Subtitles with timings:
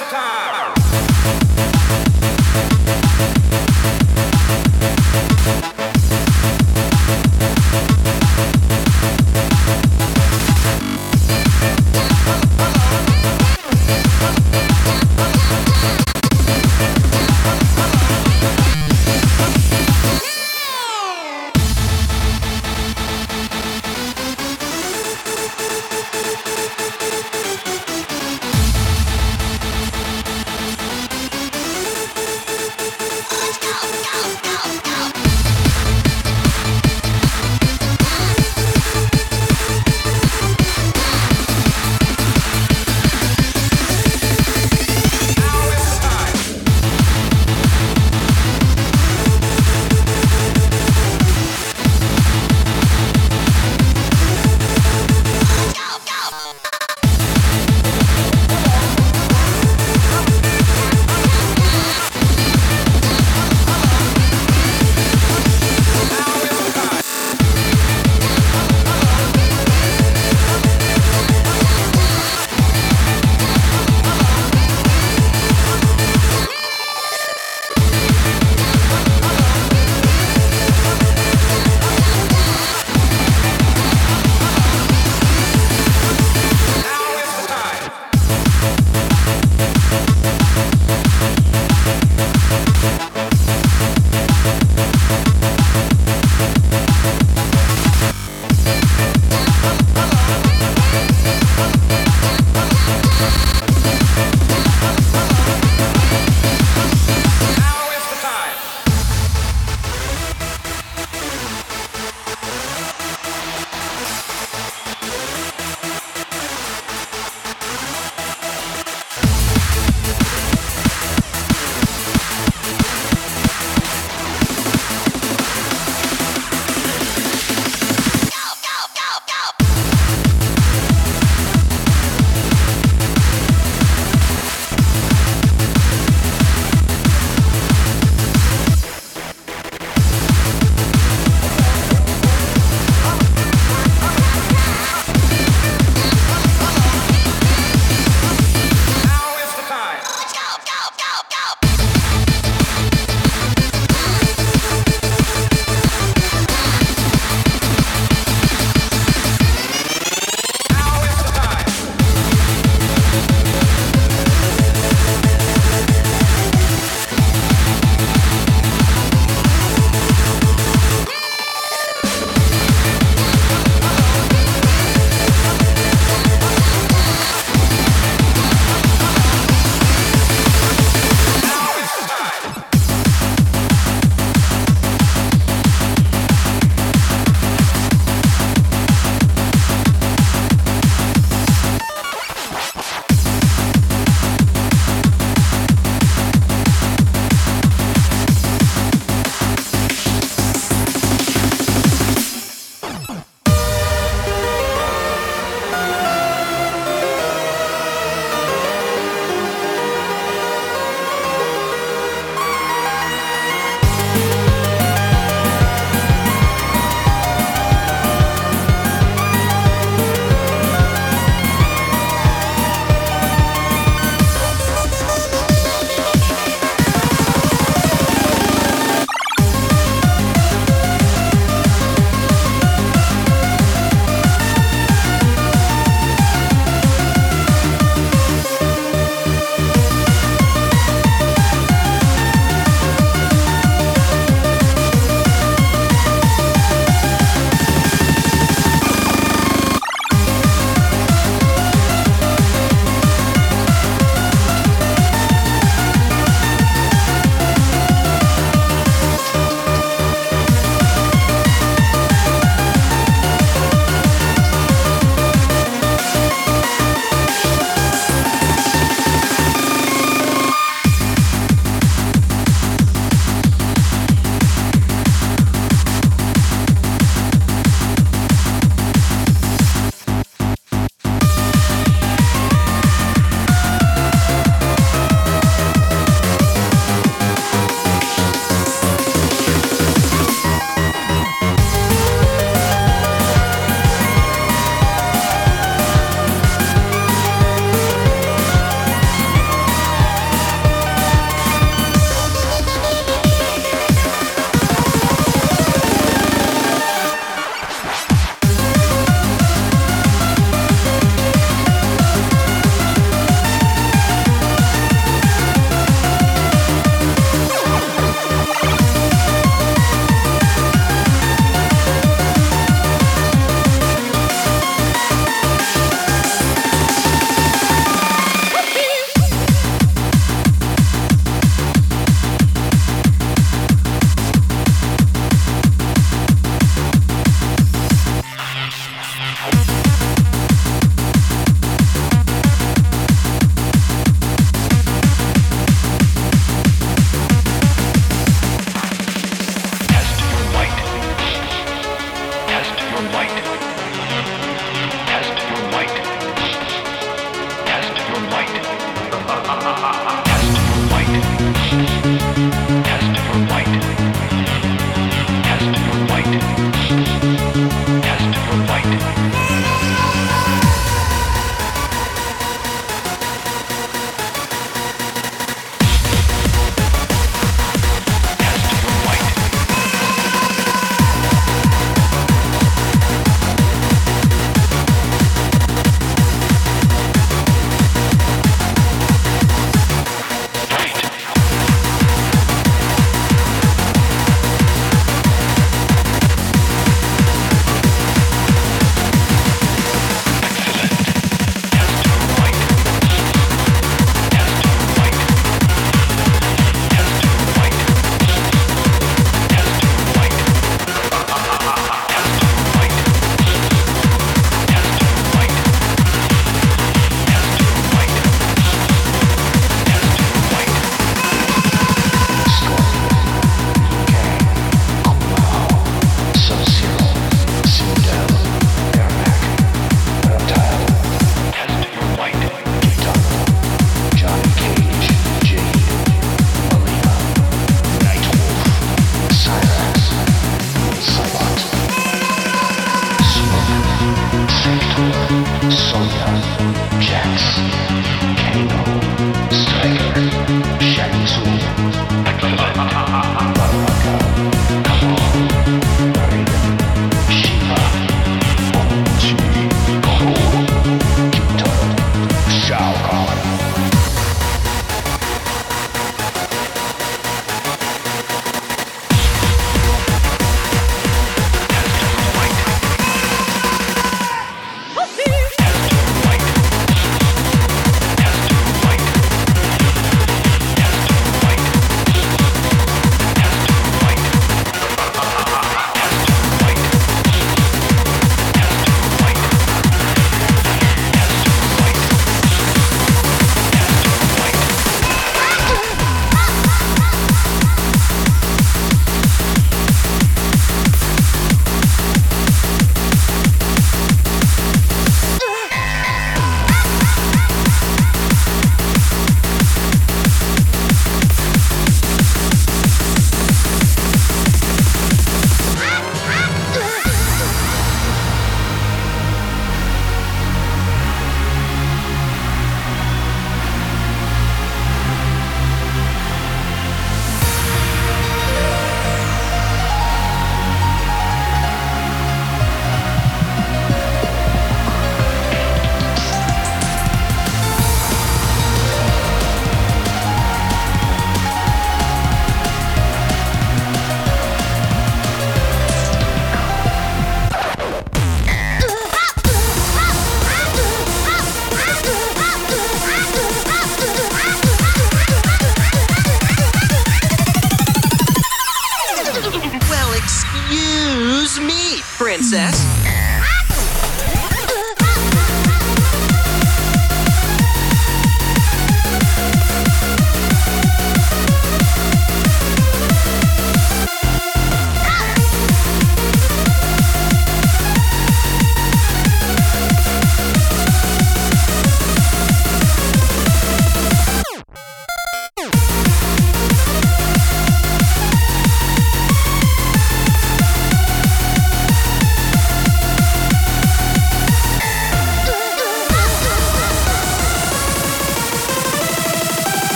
[0.00, 0.39] the time.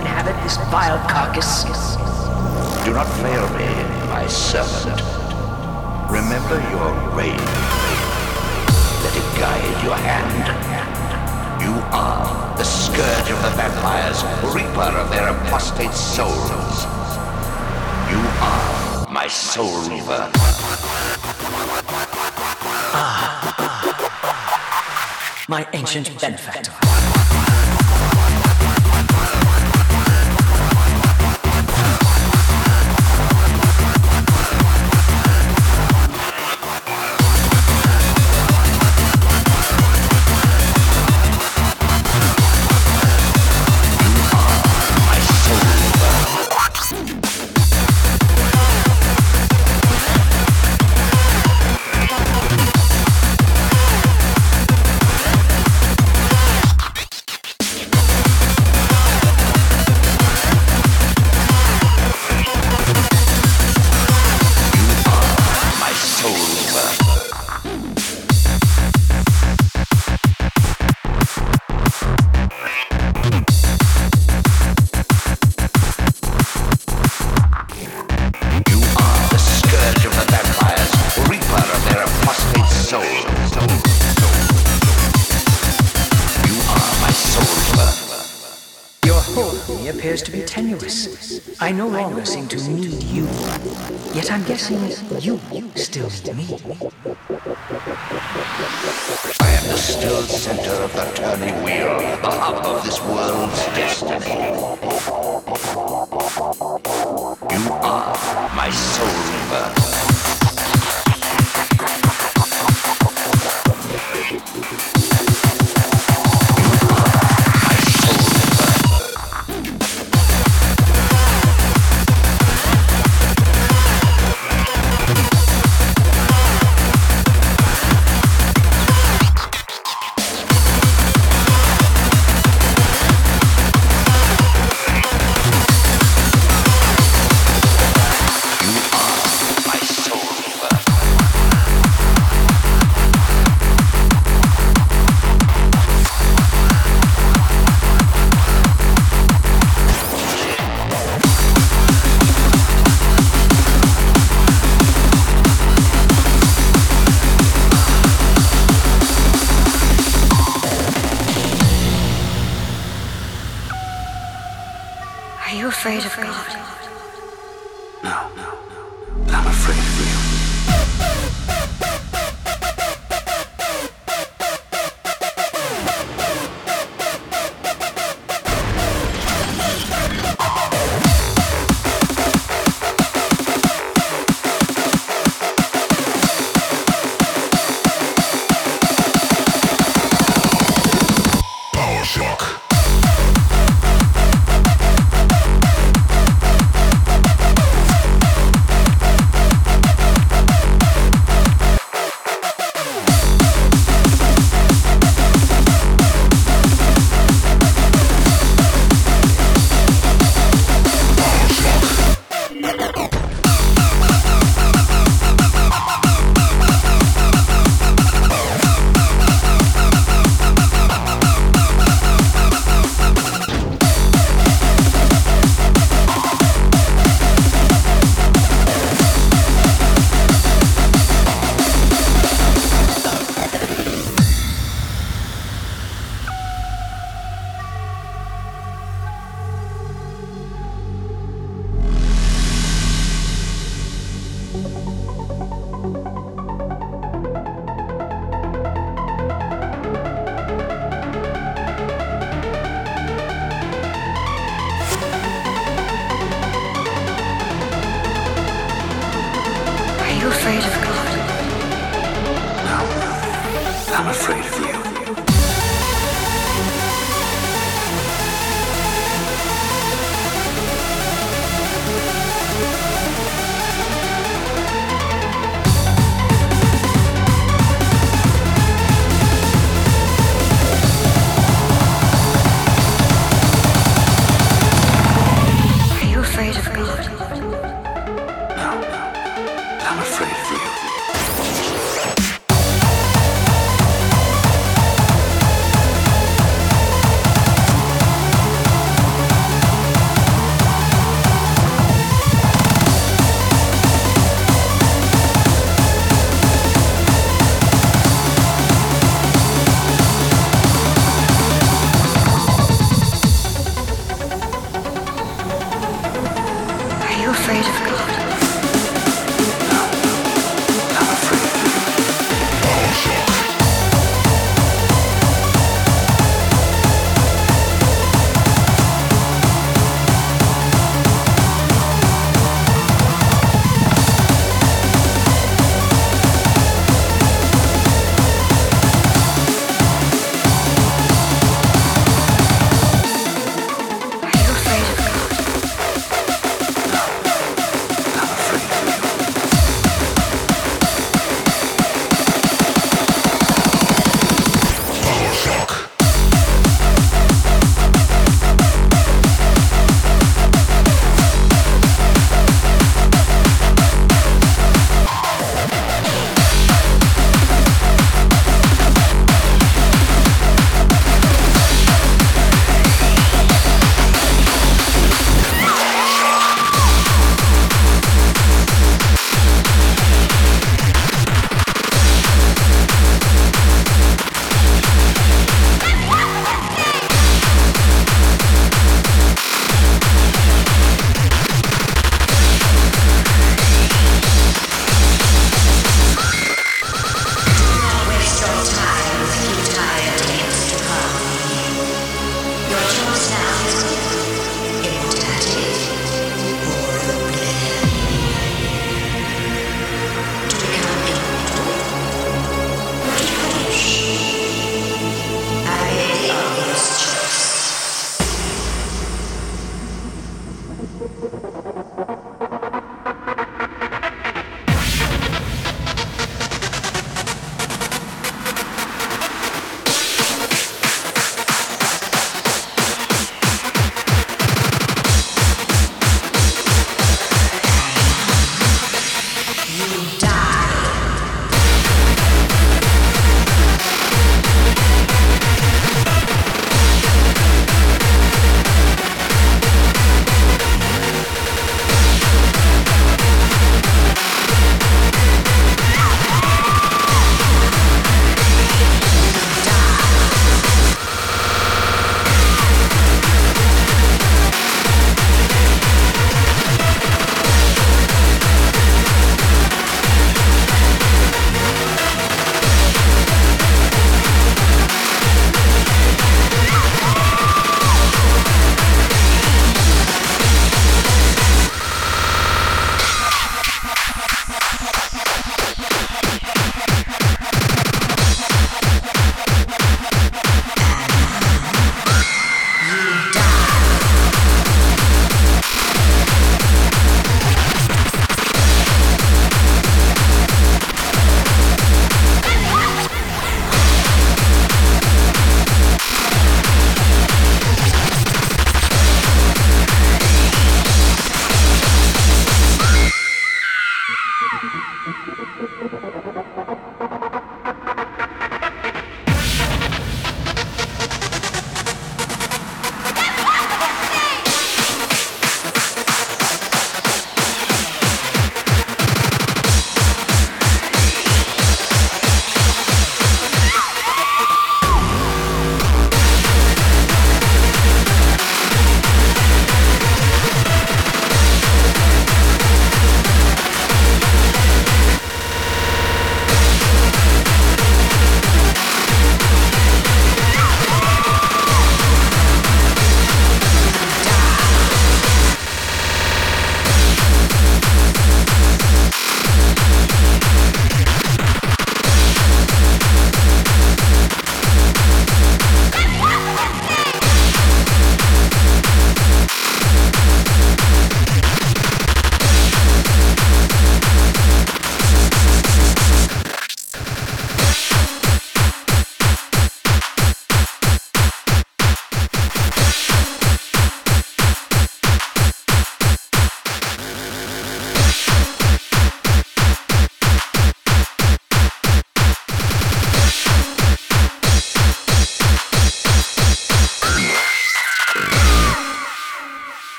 [0.00, 1.64] Vile carcass.
[2.84, 3.70] Do not fail me,
[4.08, 5.00] my servant.
[6.10, 7.30] Remember your way.
[9.02, 10.46] Let it guide your hand.
[11.62, 14.22] You are the scourge of the vampires,
[14.54, 16.84] reaper of their apostate souls.
[18.10, 20.30] You are my soul reaver.
[22.96, 25.46] Ah, ah, ah.
[25.48, 26.93] My ancient benefactor.
[91.64, 93.24] I no longer seem to need you.
[94.12, 94.92] Yet I'm guessing you
[95.76, 96.44] still need me.
[99.40, 103.23] I am the still center of the turning wheel, the hub of this world's